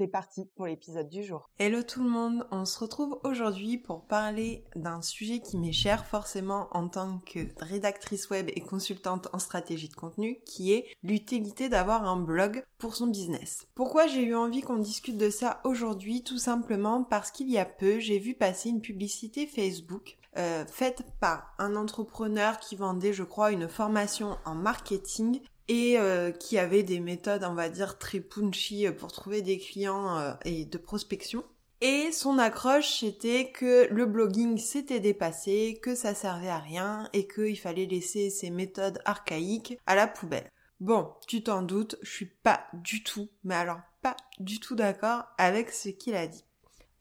C'est 0.00 0.08
parti 0.08 0.46
pour 0.56 0.64
l'épisode 0.64 1.10
du 1.10 1.22
jour. 1.22 1.50
Hello 1.58 1.82
tout 1.82 2.02
le 2.02 2.08
monde, 2.08 2.46
on 2.50 2.64
se 2.64 2.78
retrouve 2.78 3.20
aujourd'hui 3.22 3.76
pour 3.76 4.06
parler 4.06 4.64
d'un 4.74 5.02
sujet 5.02 5.40
qui 5.40 5.58
m'est 5.58 5.72
cher 5.72 6.06
forcément 6.06 6.68
en 6.70 6.88
tant 6.88 7.18
que 7.18 7.40
rédactrice 7.58 8.30
web 8.30 8.48
et 8.48 8.62
consultante 8.62 9.28
en 9.34 9.38
stratégie 9.38 9.90
de 9.90 9.94
contenu, 9.94 10.38
qui 10.46 10.72
est 10.72 10.86
l'utilité 11.02 11.68
d'avoir 11.68 12.08
un 12.08 12.16
blog 12.16 12.64
pour 12.78 12.96
son 12.96 13.08
business. 13.08 13.66
Pourquoi 13.74 14.06
j'ai 14.06 14.22
eu 14.22 14.34
envie 14.34 14.62
qu'on 14.62 14.78
discute 14.78 15.18
de 15.18 15.28
ça 15.28 15.60
aujourd'hui? 15.64 16.24
Tout 16.24 16.38
simplement 16.38 17.04
parce 17.04 17.30
qu'il 17.30 17.50
y 17.50 17.58
a 17.58 17.66
peu, 17.66 17.98
j'ai 17.98 18.18
vu 18.18 18.32
passer 18.32 18.70
une 18.70 18.80
publicité 18.80 19.46
Facebook 19.46 20.16
euh, 20.38 20.64
faite 20.64 21.02
par 21.20 21.54
un 21.58 21.76
entrepreneur 21.76 22.58
qui 22.58 22.74
vendait, 22.74 23.12
je 23.12 23.24
crois, 23.24 23.52
une 23.52 23.68
formation 23.68 24.38
en 24.46 24.54
marketing 24.54 25.42
et 25.70 25.96
euh, 25.98 26.32
qui 26.32 26.58
avait 26.58 26.82
des 26.82 26.98
méthodes, 26.98 27.44
on 27.44 27.54
va 27.54 27.68
dire, 27.68 27.96
très 27.96 28.18
punchy 28.18 28.90
pour 28.90 29.12
trouver 29.12 29.40
des 29.40 29.56
clients 29.56 30.18
euh, 30.18 30.32
et 30.44 30.64
de 30.64 30.78
prospection. 30.78 31.44
Et 31.80 32.10
son 32.10 32.38
accroche, 32.38 32.98
c'était 32.98 33.52
que 33.52 33.86
le 33.88 34.04
blogging 34.04 34.58
s'était 34.58 34.98
dépassé, 34.98 35.78
que 35.80 35.94
ça 35.94 36.12
servait 36.12 36.48
à 36.48 36.58
rien 36.58 37.08
et 37.12 37.28
qu'il 37.28 37.56
fallait 37.56 37.86
laisser 37.86 38.30
ces 38.30 38.50
méthodes 38.50 39.00
archaïques 39.04 39.78
à 39.86 39.94
la 39.94 40.08
poubelle. 40.08 40.50
Bon, 40.80 41.12
tu 41.28 41.44
t'en 41.44 41.62
doutes, 41.62 41.96
je 42.02 42.10
suis 42.10 42.32
pas 42.42 42.66
du 42.72 43.04
tout, 43.04 43.28
mais 43.44 43.54
alors 43.54 43.78
pas 44.02 44.16
du 44.40 44.58
tout 44.58 44.74
d'accord 44.74 45.22
avec 45.38 45.70
ce 45.70 45.88
qu'il 45.88 46.16
a 46.16 46.26
dit. 46.26 46.44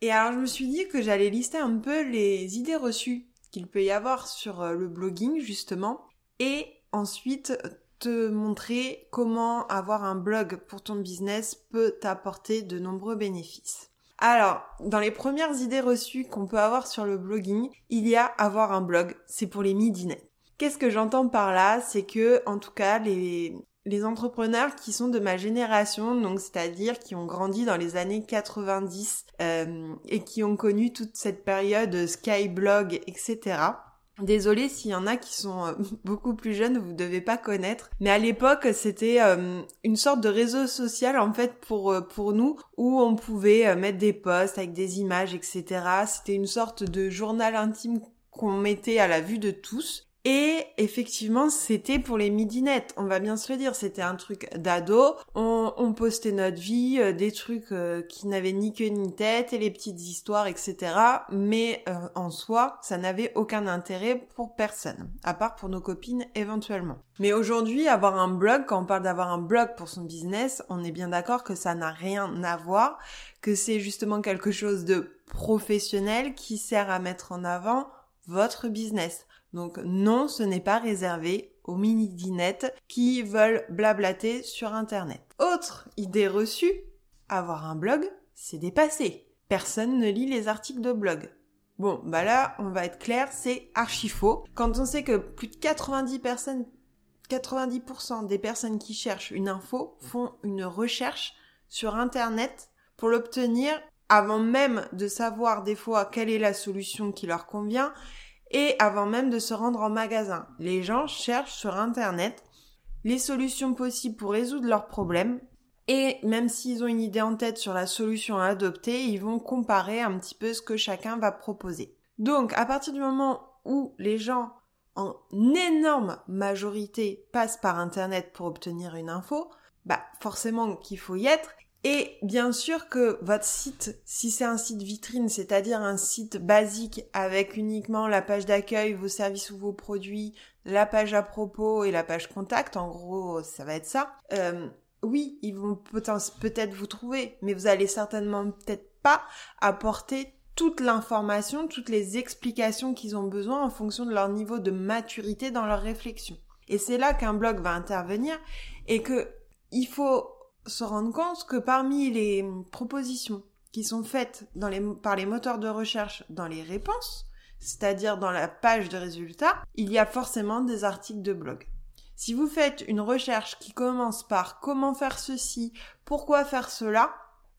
Et 0.02 0.12
alors 0.12 0.34
je 0.34 0.38
me 0.38 0.46
suis 0.46 0.68
dit 0.68 0.88
que 0.88 1.02
j'allais 1.02 1.32
lister 1.32 1.58
un 1.58 1.76
peu 1.76 2.04
les 2.04 2.60
idées 2.60 2.76
reçues 2.76 3.26
qu'il 3.50 3.66
peut 3.66 3.84
y 3.84 3.90
avoir 3.90 4.28
sur 4.28 4.62
euh, 4.62 4.74
le 4.74 4.88
blogging 4.88 5.40
justement 5.40 6.02
et 6.38 6.68
ensuite 6.92 7.58
te 8.00 8.30
montrer 8.30 9.08
comment 9.12 9.68
avoir 9.68 10.04
un 10.04 10.16
blog 10.16 10.58
pour 10.68 10.82
ton 10.82 10.96
business 10.96 11.56
peut 11.72 11.96
t'apporter 12.00 12.62
de 12.62 12.80
nombreux 12.80 13.16
bénéfices. 13.16 13.90
Alors, 14.18 14.62
dans 14.82 15.00
les 15.00 15.12
premières 15.12 15.62
idées 15.62 15.80
reçues 15.80 16.26
qu'on 16.26 16.46
peut 16.46 16.60
avoir 16.60 16.88
sur 16.88 17.06
le 17.06 17.18
blogging, 17.18 17.70
il 17.90 18.08
y 18.08 18.16
a 18.16 18.26
avoir 18.26 18.74
un 18.74 18.82
blog, 18.82 19.16
c'est 19.28 19.48
pour 19.48 19.64
les 19.64 19.74
midinets. 19.74 20.30
Qu'est-ce 20.58 20.78
que 20.78 20.90
j'entends 20.90 21.30
par 21.30 21.54
là? 21.54 21.80
C'est 21.80 22.04
que, 22.04 22.42
en 22.46 22.58
tout 22.58 22.72
cas, 22.72 23.00
les, 23.00 23.56
les 23.86 24.04
entrepreneurs 24.04 24.76
qui 24.76 24.92
sont 24.92 25.08
de 25.08 25.20
ma 25.20 25.38
génération, 25.38 26.20
donc 26.20 26.42
c'est-à-dire 26.42 27.00
qui 27.00 27.16
ont 27.16 27.26
grandi 27.26 27.64
dans 27.64 27.78
les 27.78 27.96
années 27.96 28.24
90 28.26 29.26
euh, 29.42 29.94
et 30.10 30.22
qui 30.24 30.44
ont 30.44 30.58
connu 30.58 30.92
toute 30.92 31.16
cette 31.16 31.46
période 31.46 32.06
Skyblog, 32.06 33.00
etc. 33.08 33.40
Désolée 34.22 34.70
s'il 34.70 34.92
y 34.92 34.96
en 34.96 35.08
a 35.08 35.18
qui 35.18 35.34
sont 35.34 35.66
euh, 35.66 35.74
beaucoup 36.04 36.34
plus 36.34 36.54
jeunes, 36.54 36.78
vous 36.78 36.94
devez 36.94 37.22
pas 37.22 37.38
connaître. 37.38 37.90
Mais 38.00 38.10
à 38.10 38.18
l'époque, 38.18 38.68
c'était 38.74 39.22
euh, 39.22 39.62
une 39.84 39.96
sorte 39.96 40.22
de 40.22 40.30
réseau 40.30 40.68
social 40.68 41.18
en 41.18 41.34
fait 41.34 41.54
pour 41.62 41.92
euh, 41.92 42.02
pour 42.02 42.34
nous 42.34 42.58
où 42.78 43.02
on 43.02 43.16
pouvait 43.16 43.76
mettre 43.76 43.98
des 43.98 44.14
posts 44.14 44.58
avec 44.58 44.74
des 44.74 45.00
images, 45.00 45.34
etc. 45.34 45.82
C'était 46.08 46.36
une 46.36 46.48
sorte 46.48 46.84
de 46.84 47.10
journal 47.10 47.56
intime 47.56 48.00
qu'on 48.32 48.54
mettait 48.54 49.00
à 49.00 49.08
la 49.08 49.22
vue 49.22 49.40
de 49.40 49.52
tous 49.52 50.09
et 50.26 50.66
effectivement, 50.78 51.50
c'était 51.50 51.98
pour 51.98 52.18
les 52.18 52.30
midinettes, 52.30 52.94
on 52.98 53.06
va 53.06 53.20
bien 53.20 53.38
se 53.38 53.52
le 53.54 53.58
dire, 53.58 53.74
c'était 53.74 54.02
un 54.02 54.16
truc 54.16 54.50
d'ado. 54.58 55.16
On, 55.34 55.94
postait 55.94 56.34
notre 56.34 56.60
vie, 56.60 56.98
euh, 57.00 57.14
des 57.14 57.32
trucs 57.32 57.72
euh, 57.72 58.02
qui 58.02 58.28
n'avaient 58.28 58.52
ni 58.52 58.74
queue 58.74 58.88
ni 58.88 59.14
tête, 59.16 59.54
et 59.54 59.58
les 59.58 59.72
petites 59.72 60.00
histoires, 60.02 60.48
etc. 60.48 60.94
Mais 61.32 61.84
euh, 61.88 61.94
en 62.16 62.30
soi, 62.30 62.78
ça 62.82 62.98
n'avait 62.98 63.32
aucun 63.36 63.66
intérêt 63.66 64.28
pour 64.36 64.56
personne, 64.56 65.10
à 65.24 65.34
part 65.34 65.56
pour 65.56 65.70
nos 65.70 65.82
copines 65.82 66.26
éventuellement. 66.36 67.00
Mais 67.20 67.34
aujourd'hui, 67.34 67.88
avoir 67.88 68.18
un 68.20 68.30
blog, 68.30 68.66
quand 68.68 68.82
on 68.82 68.86
parle 68.86 69.04
d'avoir 69.04 69.32
un 69.32 69.40
blog 69.40 69.70
pour 69.78 69.88
son 69.88 70.04
business, 70.04 70.64
on 70.70 70.84
est 70.84 70.92
bien 70.92 71.10
d'accord 71.10 71.44
que 71.44 71.56
ça 71.56 71.76
n'a 71.76 71.92
rien 71.92 72.44
à 72.44 72.58
voir, 72.58 73.00
que 73.42 73.56
c'est 73.56 73.80
justement 73.80 74.22
quelque 74.22 74.52
chose 74.52 74.86
de 74.86 75.18
professionnel 75.28 76.36
qui 76.36 76.58
sert 76.58 76.90
à 76.90 77.00
mettre 77.00 77.32
en 77.32 77.44
avant 77.44 77.88
votre 78.28 78.68
business. 78.68 79.26
Donc 79.54 79.78
non, 79.84 80.28
ce 80.28 80.44
n'est 80.44 80.60
pas 80.60 80.80
réservé 80.80 81.56
aux 81.64 81.76
mini-dinettes 81.76 82.76
qui 82.88 83.22
veulent 83.22 83.66
blablater 83.70 84.44
sur 84.44 84.74
Internet. 84.74 85.22
Autre 85.40 85.90
idée 85.98 86.28
reçue, 86.28 86.74
avoir 87.30 87.66
un 87.66 87.76
blog, 87.76 88.10
c'est 88.36 88.58
dépassé. 88.58 89.28
Personne 89.48 89.98
ne 89.98 90.10
lit 90.10 90.28
les 90.28 90.48
articles 90.48 90.82
de 90.82 90.92
blog. 90.92 91.30
Bon, 91.78 92.02
bah 92.04 92.24
là, 92.24 92.56
on 92.60 92.70
va 92.70 92.86
être 92.86 93.00
clair, 93.00 93.30
c'est 93.32 93.72
archi 93.74 94.10
faux. 94.10 94.44
Quand 94.54 94.78
on 94.78 94.86
sait 94.86 95.04
que 95.04 95.18
plus 95.18 95.48
de 95.48 95.56
90 95.56 96.20
personnes, 96.20 96.66
90% 97.30 98.28
des 98.28 98.40
personnes 98.40 98.80
qui 98.80 98.94
cherchent 98.94 99.32
une 99.32 99.48
info 99.48 99.96
font 100.00 100.34
une 100.44 100.66
recherche 100.66 101.36
sur 101.70 101.96
Internet 101.96 102.70
pour 102.98 103.10
l'obtenir 103.10 103.80
avant 104.10 104.40
même 104.40 104.88
de 104.92 105.08
savoir 105.08 105.64
des 105.64 105.76
fois 105.76 106.06
quelle 106.06 106.30
est 106.30 106.40
la 106.40 106.54
solution 106.54 107.12
qui 107.12 107.28
leur 107.28 107.46
convient 107.46 107.94
et 108.52 108.76
avant 108.80 109.06
même 109.06 109.30
de 109.30 109.40
se 109.40 109.54
rendre 109.54 109.82
en 109.82 109.90
magasin. 109.90 110.48
Les 110.60 110.84
gens 110.84 111.08
cherchent 111.08 111.54
sur 111.54 111.76
Internet 111.76 112.44
les 113.04 113.20
solutions 113.20 113.74
possibles 113.74 114.16
pour 114.16 114.32
résoudre 114.32 114.68
leurs 114.68 114.88
problèmes 114.88 115.40
et 115.88 116.18
même 116.24 116.50
s'ils 116.50 116.84
ont 116.84 116.88
une 116.88 117.02
idée 117.02 117.22
en 117.22 117.36
tête 117.36 117.58
sur 117.58 117.74
la 117.74 117.88
solution 117.88 118.38
à 118.38 118.46
adopter, 118.46 119.06
ils 119.06 119.18
vont 119.18 119.40
comparer 119.40 120.02
un 120.02 120.20
petit 120.20 120.36
peu 120.36 120.54
ce 120.54 120.62
que 120.62 120.78
chacun 120.78 121.18
va 121.18 121.32
proposer. 121.32 121.96
Donc 122.20 122.54
à 122.54 122.66
partir 122.66 122.94
du 122.94 123.00
moment 123.00 123.42
où 123.66 123.96
les 123.98 124.20
gens 124.20 124.54
en 124.96 125.16
énorme 125.32 126.20
majorité 126.28 127.28
passent 127.32 127.58
par 127.58 127.80
Internet 127.80 128.34
pour 128.34 128.46
obtenir 128.46 128.96
une 128.96 129.10
info, 129.10 129.50
bah 129.86 130.02
forcément 130.20 130.76
qu'il 130.76 131.00
faut 131.00 131.16
y 131.16 131.26
être 131.26 131.52
et 131.84 132.18
bien 132.22 132.52
sûr 132.52 132.90
que 132.90 133.18
votre 133.22 133.46
site, 133.46 133.98
si 134.04 134.32
c'est 134.32 134.44
un 134.44 134.58
site 134.58 134.82
vitrine, 134.82 135.30
c'est-à-dire 135.30 135.80
un 135.80 135.96
site 135.96 136.38
basique 136.38 137.06
avec 137.14 137.56
uniquement 137.56 138.08
la 138.08 138.22
page 138.22 138.46
d'accueil, 138.46 138.94
vos 138.94 139.08
services 139.08 139.52
ou 139.52 139.58
vos 139.58 139.72
produits, 139.72 140.36
la 140.66 140.86
page 140.86 141.14
à 141.14 141.24
propos 141.24 141.86
et 141.86 141.92
la 141.92 142.04
page 142.04 142.28
contact, 142.28 142.76
en 142.76 142.90
gros, 142.90 143.42
ça 143.44 143.64
va 143.64 143.76
être 143.76 143.86
ça. 143.86 144.14
Euh, 144.34 144.68
oui, 145.04 145.40
ils 145.42 145.56
vont 145.56 145.76
peut-être 145.76 146.74
vous 146.74 146.88
trouver, 146.88 147.38
mais 147.42 147.54
vous 147.54 147.68
allez 147.68 147.88
certainement 147.88 148.52
peut-être 148.52 148.90
pas 149.02 149.22
apporter 149.62 150.34
toute 150.56 150.82
l'information, 150.82 151.70
toutes 151.70 151.88
les 151.88 152.18
explications 152.18 152.94
qu'ils 152.94 153.16
ont 153.16 153.24
besoin 153.24 153.64
en 153.64 153.70
fonction 153.70 154.06
de 154.06 154.14
leur 154.14 154.28
niveau 154.28 154.60
de 154.60 154.72
maturité 154.72 155.52
dans 155.52 155.66
leur 155.66 155.80
réflexion. 155.80 156.38
Et 156.68 156.78
c'est 156.78 156.98
là 156.98 157.14
qu'un 157.14 157.34
blog 157.34 157.62
va 157.62 157.72
intervenir 157.72 158.38
et 158.88 159.02
que 159.02 159.30
il 159.72 159.86
faut 159.86 160.28
se 160.66 160.84
rendre 160.84 161.12
compte 161.12 161.46
que 161.46 161.58
parmi 161.58 162.12
les 162.12 162.46
propositions 162.72 163.44
qui 163.72 163.84
sont 163.84 164.04
faites 164.04 164.48
par 165.02 165.16
les 165.16 165.26
moteurs 165.26 165.60
de 165.60 165.70
recherche 165.70 166.24
dans 166.30 166.48
les 166.48 166.64
réponses, 166.64 167.26
c'est-à-dire 167.60 168.18
dans 168.18 168.32
la 168.32 168.48
page 168.48 168.90
de 168.90 168.98
résultats, 168.98 169.62
il 169.76 169.92
y 169.92 170.00
a 170.00 170.06
forcément 170.06 170.62
des 170.62 170.84
articles 170.84 171.22
de 171.22 171.34
blog. 171.34 171.68
Si 172.16 172.34
vous 172.34 172.48
faites 172.48 172.84
une 172.88 173.02
recherche 173.02 173.58
qui 173.60 173.72
commence 173.72 174.28
par 174.28 174.60
comment 174.60 174.94
faire 174.94 175.20
ceci, 175.20 175.74
pourquoi 176.04 176.44
faire 176.44 176.70
cela, 176.70 177.16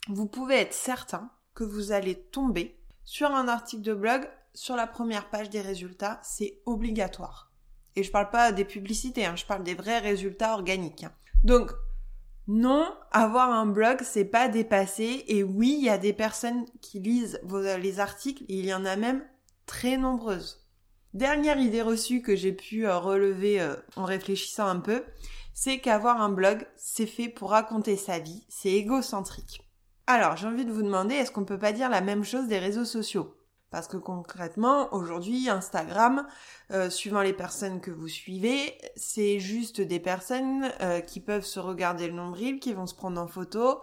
vous 0.09 0.27
pouvez 0.27 0.57
être 0.57 0.75
certain 0.75 1.31
que 1.55 1.65
vous 1.65 1.93
allez 1.93 2.15
tomber 2.15 2.79
sur 3.05 3.35
un 3.35 3.49
article 3.49 3.83
de 3.83 3.95
blog 3.95 4.29
sur 4.55 4.77
la 4.77 4.87
première 4.87 5.31
page 5.31 5.51
des 5.51 5.61
résultats, 5.61 6.21
c'est 6.23 6.61
obligatoire. 6.67 7.53
Et 7.97 8.03
je 8.03 8.11
parle 8.11 8.31
pas 8.31 8.53
des 8.53 8.65
publicités, 8.65 9.27
hein, 9.27 9.37
je 9.37 9.47
parle 9.47 9.63
des 9.63 9.75
vrais 9.75 9.99
résultats 9.99 10.55
organiques. 10.55 11.05
Hein. 11.05 11.13
Donc, 11.45 11.73
non, 12.53 12.93
avoir 13.13 13.53
un 13.53 13.67
blog, 13.67 14.01
c'est 14.03 14.25
pas 14.25 14.49
dépassé. 14.49 15.25
Et 15.29 15.45
oui, 15.45 15.77
il 15.79 15.85
y 15.85 15.89
a 15.89 15.99
des 15.99 16.13
personnes 16.13 16.65
qui 16.81 16.99
lisent 16.99 17.41
les 17.79 18.01
articles, 18.01 18.43
il 18.49 18.67
y 18.67 18.75
en 18.75 18.85
a 18.85 18.97
même 18.97 19.25
très 19.67 19.97
nombreuses. 19.97 20.67
Dernière 21.15 21.61
idée 21.61 21.81
reçue 21.81 22.23
que 22.23 22.35
j'ai 22.35 22.51
pu 22.51 22.89
euh, 22.89 22.99
relever 22.99 23.61
euh, 23.61 23.77
en 23.95 24.05
réfléchissant 24.05 24.67
un 24.67 24.81
peu, 24.81 25.05
c'est 25.55 25.79
qu'avoir 25.79 26.21
un 26.21 26.29
blog, 26.29 26.67
c'est 26.75 27.07
fait 27.07 27.29
pour 27.29 27.51
raconter 27.51 27.97
sa 27.97 28.19
vie, 28.19 28.45
c'est 28.49 28.73
égocentrique. 28.73 29.63
Alors, 30.09 30.37
j'ai 30.37 30.49
envie 30.49 30.65
de 30.65 30.73
vous 30.73 30.83
demander, 30.83 31.15
est-ce 31.15 31.31
qu'on 31.31 31.45
peut 31.45 31.59
pas 31.59 31.73
dire 31.73 31.89
la 31.89 32.01
même 32.01 32.25
chose 32.25 32.49
des 32.49 32.59
réseaux 32.59 32.85
sociaux? 32.85 33.33
Parce 33.71 33.87
que 33.87 33.97
concrètement, 33.97 34.93
aujourd'hui, 34.93 35.49
Instagram, 35.49 36.27
euh, 36.73 36.91
suivant 36.91 37.23
les 37.23 37.33
personnes 37.33 37.81
que 37.81 37.91
vous 37.91 38.09
suivez, 38.09 38.77
c'est 38.97 39.39
juste 39.39 39.81
des 39.81 40.01
personnes 40.01 40.71
euh, 40.81 41.01
qui 41.01 41.21
peuvent 41.21 41.45
se 41.45 41.61
regarder 41.61 42.09
le 42.09 42.15
nombril, 42.15 42.59
qui 42.59 42.73
vont 42.73 42.87
se 42.87 42.95
prendre 42.95 43.21
en 43.21 43.29
photo. 43.29 43.81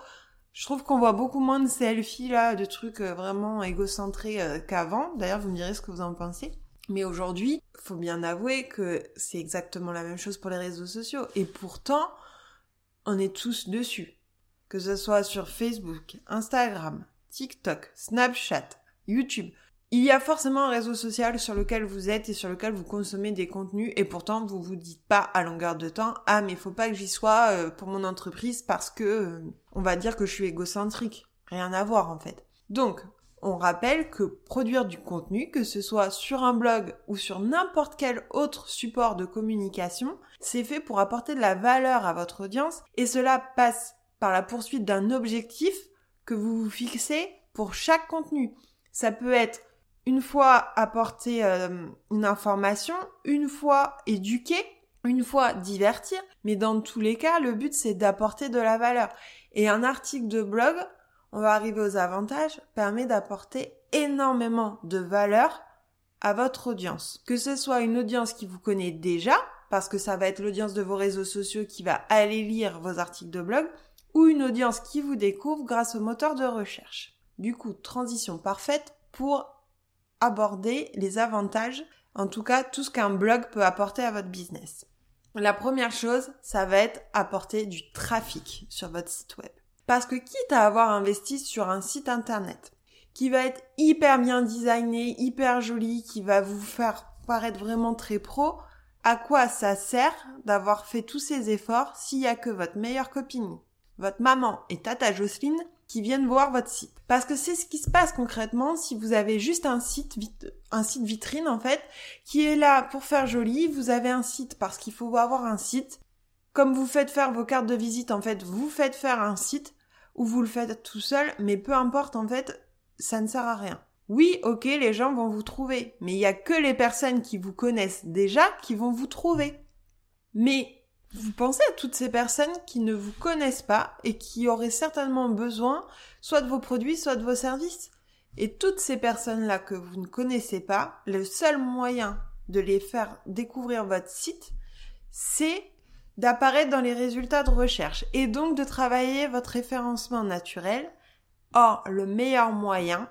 Je 0.57 0.66
trouve 0.66 0.81
qu'on 0.81 0.98
voit 0.98 1.13
beaucoup 1.13 1.39
moins 1.39 1.60
de 1.60 1.69
selfies 1.69 2.30
là, 2.30 2.56
de 2.56 2.66
trucs 2.66 3.00
euh, 3.01 3.13
vraiment 3.13 3.62
égocentrés 3.62 4.42
euh, 4.42 4.60
qu'avant. 4.60 5.13
D'ailleurs, 5.13 5.39
vous 5.39 5.51
me 5.51 5.56
direz 5.56 5.75
ce 5.75 5.81
que 5.81 5.92
vous 5.92 6.01
en 6.01 6.16
pensez. 6.16 6.51
Mais 6.90 7.04
aujourd'hui, 7.04 7.62
faut 7.80 7.95
bien 7.95 8.24
avouer 8.24 8.68
que 8.68 9.04
c'est 9.16 9.38
exactement 9.38 9.92
la 9.92 10.01
même 10.01 10.18
chose 10.18 10.40
pour 10.40 10.50
les 10.50 10.57
réseaux 10.57 10.88
sociaux. 10.88 11.28
Et 11.36 11.45
pourtant, 11.45 12.10
on 13.06 13.19
est 13.19 13.36
tous 13.36 13.69
dessus. 13.69 14.18
Que 14.68 14.80
ce 14.80 14.95
soit 14.95 15.22
sur 15.22 15.48
Facebook, 15.48 16.18
Instagram, 16.25 17.06
TikTok, 17.30 17.92
Snapchat, 17.94 18.69
YouTube. 19.07 19.51
Il 19.89 20.04
y 20.04 20.12
a 20.12 20.19
forcément 20.19 20.66
un 20.66 20.69
réseau 20.69 20.94
social 20.95 21.39
sur 21.39 21.56
lequel 21.56 21.86
vous 21.86 22.10
êtes 22.10 22.28
et 22.28 22.34
sur 22.34 22.50
lequel 22.50 22.74
vous 22.74 22.84
consommez 22.84 23.31
des 23.31 23.48
contenus 23.48 23.94
et 23.95 24.04
pourtant 24.04 24.45
vous 24.45 24.62
vous 24.62 24.75
dites 24.75 25.01
pas 25.07 25.19
à 25.34 25.44
longueur 25.44 25.78
de 25.78 25.88
temps 25.88 26.13
ah 26.25 26.42
mais 26.42 26.57
faut 26.57 26.72
pas 26.72 26.89
que 26.89 26.94
j'y 26.94 27.07
sois 27.07 27.51
euh, 27.51 27.69
pour 27.69 27.88
mon 27.88 28.04
entreprise 28.04 28.62
parce 28.62 28.89
que 28.89 29.04
euh, 29.06 29.39
on 29.72 29.81
va 29.81 29.95
dire 29.95 30.18
que 30.18 30.25
je 30.25 30.34
suis 30.34 30.44
égocentrique. 30.44 31.25
Rien 31.45 31.72
à 31.72 31.86
voir 31.86 32.12
en 32.12 32.19
fait. 32.19 32.45
Donc 32.69 33.01
on 33.42 33.56
rappelle 33.56 34.10
que 34.10 34.24
produire 34.24 34.84
du 34.84 34.98
contenu, 34.98 35.51
que 35.51 35.63
ce 35.63 35.80
soit 35.80 36.10
sur 36.10 36.44
un 36.44 36.54
blog 36.54 36.94
ou 37.07 37.16
sur 37.16 37.40
n'importe 37.40 37.95
quel 37.98 38.28
autre 38.31 38.68
support 38.68 39.16
de 39.16 39.24
communication, 39.25 40.18
c'est 40.42 40.66
fait 40.66 40.81
pour 40.81 41.00
apporter 41.00 41.33
de 41.33 41.40
la 41.40 41.56
valeur 41.56 42.06
à 42.06 42.12
votre 42.12 42.44
audience 42.44 42.83
et 42.98 43.06
cela 43.06 43.42
passe 43.56 43.95
par 44.19 44.33
la 44.33 44.44
poursuite 44.44 44.83
d'un 44.83 45.12
objectif 45.12 45.74
que 46.25 46.33
vous 46.33 46.63
vous 46.63 46.69
fixez 46.69 47.30
pour 47.54 47.74
chaque 47.74 48.10
contenu. 48.10 48.54
Ça 48.92 49.13
peut 49.13 49.31
être 49.33 49.62
une 50.07 50.21
fois 50.21 50.71
apporter 50.77 51.44
euh, 51.44 51.86
une 52.12 52.24
information, 52.24 52.95
une 53.25 53.50
fois 53.50 53.98
éduquer, 54.06 54.56
une 55.04 55.21
fois 55.21 55.51
divertir, 55.54 56.18
mais 56.45 56.56
dans 56.56 56.80
tous 56.80 57.01
les 57.01 57.18
cas, 57.18 57.42
le 57.42 57.51
but 57.51 57.74
c'est 57.74 57.94
d'apporter 57.94 58.48
de 58.48 58.57
la 58.57 58.77
valeur. 58.77 59.09
Et 59.51 59.68
un 59.68 59.83
article 59.83 60.30
de 60.30 60.42
blog, 60.42 60.77
on 61.33 61.42
va 61.42 61.51
arriver 61.51 61.81
aux 61.81 61.98
avantages, 61.98 62.62
permet 62.74 63.06
d'apporter 63.06 63.74
énormément 63.92 64.80
de 64.83 64.98
valeur 64.98 65.62
à 66.21 66.31
votre 66.31 66.68
audience. 66.68 67.21
Que 67.27 67.36
ce 67.36 67.57
soit 67.57 67.81
une 67.81 67.98
audience 67.98 68.31
qui 68.31 68.48
vous 68.48 68.59
connaît 68.59 68.92
déjà, 68.92 69.36
parce 69.69 69.89
que 69.89 69.98
ça 69.98 70.15
va 70.15 70.30
être 70.30 70.39
l'audience 70.39 70.74
de 70.74 70.81
vos 70.81 70.95
réseaux 70.95 71.25
sociaux 71.25 71.65
qui 71.65 71.83
va 71.83 71.95
aller 72.07 72.44
lire 72.44 72.80
vos 72.80 73.00
articles 73.00 73.31
de 73.31 73.42
blog, 73.42 73.68
ou 74.13 74.27
une 74.27 74.44
audience 74.44 74.80
qui 74.80 75.01
vous 75.01 75.18
découvre 75.18 75.65
grâce 75.65 75.95
au 75.95 76.00
moteur 76.00 76.36
de 76.36 76.45
recherche. 76.45 77.13
Du 77.39 77.54
coup, 77.57 77.74
transition 77.74 78.38
parfaite 78.38 78.95
pour 79.12 79.56
aborder 80.22 80.92
les 80.96 81.18
avantages, 81.18 81.84
en 82.16 82.28
tout 82.28 82.44
cas 82.44 82.64
tout 82.64 82.84
ce 82.84 82.92
qu'un 82.92 83.10
blog 83.10 83.50
peut 83.52 83.64
apporter 83.64 84.04
à 84.04 84.12
votre 84.12 84.30
business. 84.30 84.86
La 85.36 85.54
première 85.54 85.92
chose, 85.92 86.31
ça 86.42 86.66
va 86.66 86.78
être 86.78 87.02
apporter 87.14 87.66
du 87.66 87.92
trafic 87.92 88.66
sur 88.69 88.90
votre 88.90 89.10
site 89.10 89.38
web. 89.38 89.52
Parce 89.86 90.06
que 90.06 90.16
quitte 90.16 90.52
à 90.52 90.66
avoir 90.66 90.90
investi 90.90 91.38
sur 91.40 91.69
un 91.69 91.81
site 91.81 92.10
internet 92.10 92.72
qui 93.14 93.30
va 93.30 93.46
être 93.46 93.64
hyper 93.78 94.19
bien 94.19 94.42
designé, 94.42 95.16
hyper 95.19 95.62
joli, 95.62 96.04
qui 96.04 96.22
va 96.22 96.42
vous 96.42 96.60
faire 96.60 97.06
paraître 97.25 97.60
vraiment 97.60 97.96
très 97.96 98.19
pro, 98.19 98.60
à 99.04 99.16
quoi 99.16 99.48
ça 99.48 99.75
sert 99.75 100.14
d'avoir 100.46 100.86
fait 100.86 101.02
tous 101.02 101.19
ces 101.19 101.50
efforts 101.50 101.96
s'il 101.96 102.19
y 102.19 102.28
a 102.28 102.36
que 102.36 102.50
votre 102.50 102.78
meilleure 102.78 103.10
copine, 103.10 103.58
votre 103.98 104.22
maman 104.22 104.60
et 104.69 104.81
Tata 104.81 105.14
Jocelyne 105.14 105.60
qui 105.88 106.01
viennent 106.01 106.28
voir 106.28 106.51
votre 106.51 106.69
site. 106.69 106.94
Parce 107.07 107.25
que 107.25 107.36
c'est 107.36 107.56
ce 107.56 107.66
qui 107.66 107.78
se 107.78 107.89
passe 107.89 108.12
concrètement 108.12 108.75
si 108.75 108.95
vous 108.95 109.13
avez 109.13 109.39
juste 109.39 109.66
un 109.66 109.80
site, 109.80 110.18
un 110.72 110.84
site 110.84 111.04
vitrine 111.04 111.48
en 111.48 111.60
fait, 111.60 111.81
qui 112.25 112.45
est 112.45 112.56
là 112.56 112.84
pour 112.84 113.04
faire 113.04 113.28
joli. 113.28 113.68
Vous 113.68 113.89
avez 113.89 114.10
un 114.10 114.24
site 114.24 114.60
parce 114.60 114.78
qu'il 114.78 114.94
faut 114.94 115.16
avoir 115.18 115.45
un 115.45 115.57
site. 115.57 116.00
Comme 116.54 116.74
vous 116.74 116.88
faites 116.88 117.12
faire 117.12 117.31
vos 117.31 117.45
cartes 117.45 117.68
de 117.68 117.75
visite, 117.75 118.12
en 118.12 118.22
fait, 118.22 118.44
vous 118.44 118.69
faites 118.69 118.95
faire 118.95 119.22
un 119.22 119.36
site 119.36 119.74
ou 120.16 120.25
vous 120.25 120.42
le 120.42 120.48
faites 120.48 120.84
tout 120.84 121.00
seul, 121.00 121.31
mais 121.39 121.56
peu 121.56 121.74
importe 121.74 122.16
en 122.16 122.28
fait, 122.28 122.68
ça 122.98 123.22
ne 123.22 123.28
sert 123.28 123.45
à 123.45 123.56
rien. 123.56 123.80
Oui, 124.10 124.40
ok, 124.44 124.66
les 124.66 124.94
gens 124.94 125.13
vont 125.13 125.30
vous 125.30 125.44
trouver, 125.44 125.95
mais 126.01 126.13
il 126.13 126.18
y 126.18 126.25
a 126.25 126.33
que 126.33 126.54
les 126.54 126.74
personnes 126.74 127.22
qui 127.22 127.38
vous 127.38 127.54
connaissent 127.54 128.06
déjà 128.06 128.44
qui 128.62 128.74
vont 128.74 128.92
vous 128.92 129.07
trouver. 129.07 129.60
Mais 130.33 130.87
vous 131.18 131.31
pensez 131.31 131.62
à 131.69 131.74
toutes 131.74 131.96
ces 131.96 132.10
personnes 132.10 132.54
qui 132.66 132.80
ne 132.80 132.94
vous 132.94 133.12
connaissent 133.14 133.62
pas 133.62 133.98
et 134.04 134.18
qui 134.18 134.48
auraient 134.48 134.69
certainement 134.69 135.30
besoin 135.30 135.86
soit 136.22 136.42
de 136.42 136.50
vos 136.50 136.60
produits, 136.60 136.98
soit 136.98 137.16
de 137.16 137.24
vos 137.24 137.36
services. 137.36 137.92
Et 138.38 138.56
toutes 138.56 138.80
ces 138.80 138.98
personnes-là 138.98 139.60
que 139.60 139.75
vous 139.75 140.00
ne 140.00 140.06
connaissez 140.06 140.60
pas, 140.60 141.02
le 141.06 141.25
seul 141.25 141.58
moyen 141.58 142.22
de 142.50 142.60
les 142.60 142.80
faire 142.80 143.18
découvrir 143.25 143.86
votre 143.86 144.10
site, 144.10 144.52
c'est 145.12 145.64
d'apparaître 146.18 146.69
dans 146.69 146.81
les 146.81 146.94
résultats 146.94 147.44
de 147.44 147.50
recherche 147.50 148.06
et 148.14 148.28
donc 148.28 148.56
de 148.56 148.64
travailler 148.64 149.28
votre 149.28 149.52
référencement 149.52 150.24
naturel. 150.24 150.90
Or, 151.54 151.84
le 151.88 152.06
meilleur 152.06 152.52
moyen 152.52 153.10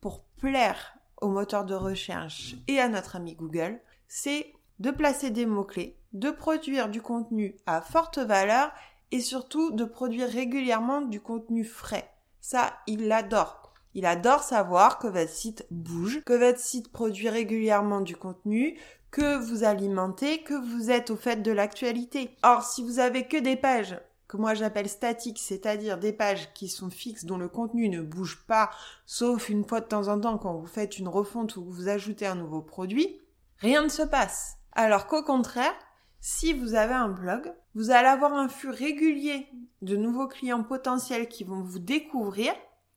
pour 0.00 0.24
plaire 0.38 0.94
au 1.20 1.28
moteur 1.28 1.64
de 1.64 1.74
recherche 1.74 2.56
et 2.68 2.78
à 2.78 2.88
notre 2.88 3.16
ami 3.16 3.34
Google, 3.34 3.80
c'est 4.08 4.52
de 4.78 4.90
placer 4.90 5.30
des 5.30 5.46
mots-clés, 5.46 5.98
de 6.18 6.30
produire 6.30 6.88
du 6.88 7.02
contenu 7.02 7.56
à 7.66 7.80
forte 7.80 8.18
valeur 8.18 8.72
et 9.12 9.20
surtout 9.20 9.70
de 9.70 9.84
produire 9.84 10.28
régulièrement 10.28 11.00
du 11.00 11.20
contenu 11.20 11.64
frais. 11.64 12.10
Ça, 12.40 12.74
il 12.86 13.08
l'adore. 13.08 13.72
Il 13.94 14.04
adore 14.04 14.42
savoir 14.42 14.98
que 14.98 15.06
votre 15.06 15.30
site 15.30 15.66
bouge, 15.70 16.22
que 16.26 16.32
votre 16.32 16.58
site 16.58 16.92
produit 16.92 17.28
régulièrement 17.28 18.00
du 18.00 18.16
contenu, 18.16 18.78
que 19.10 19.38
vous 19.38 19.64
alimentez, 19.64 20.42
que 20.42 20.54
vous 20.54 20.90
êtes 20.90 21.10
au 21.10 21.16
fait 21.16 21.42
de 21.42 21.52
l'actualité. 21.52 22.36
Or, 22.42 22.62
si 22.62 22.82
vous 22.82 22.98
avez 22.98 23.26
que 23.26 23.38
des 23.38 23.56
pages 23.56 23.98
que 24.28 24.36
moi 24.36 24.54
j'appelle 24.54 24.88
statiques, 24.88 25.38
c'est-à-dire 25.38 25.98
des 25.98 26.12
pages 26.12 26.52
qui 26.52 26.68
sont 26.68 26.90
fixes, 26.90 27.24
dont 27.24 27.38
le 27.38 27.48
contenu 27.48 27.88
ne 27.88 28.02
bouge 28.02 28.44
pas, 28.46 28.70
sauf 29.06 29.48
une 29.48 29.64
fois 29.64 29.80
de 29.80 29.86
temps 29.86 30.08
en 30.08 30.20
temps 30.20 30.38
quand 30.38 30.54
vous 30.54 30.66
faites 30.66 30.98
une 30.98 31.08
refonte 31.08 31.56
ou 31.56 31.64
vous 31.64 31.88
ajoutez 31.88 32.26
un 32.26 32.34
nouveau 32.34 32.60
produit, 32.60 33.20
rien 33.58 33.82
ne 33.82 33.88
se 33.88 34.02
passe. 34.02 34.56
Alors 34.72 35.06
qu'au 35.06 35.22
contraire, 35.22 35.74
si 36.20 36.52
vous 36.52 36.74
avez 36.74 36.94
un 36.94 37.08
blog, 37.08 37.52
vous 37.74 37.90
allez 37.90 38.08
avoir 38.08 38.32
un 38.32 38.48
flux 38.48 38.70
régulier 38.70 39.46
de 39.82 39.96
nouveaux 39.96 40.28
clients 40.28 40.62
potentiels 40.62 41.28
qui 41.28 41.44
vont 41.44 41.62
vous 41.62 41.78
découvrir 41.78 42.52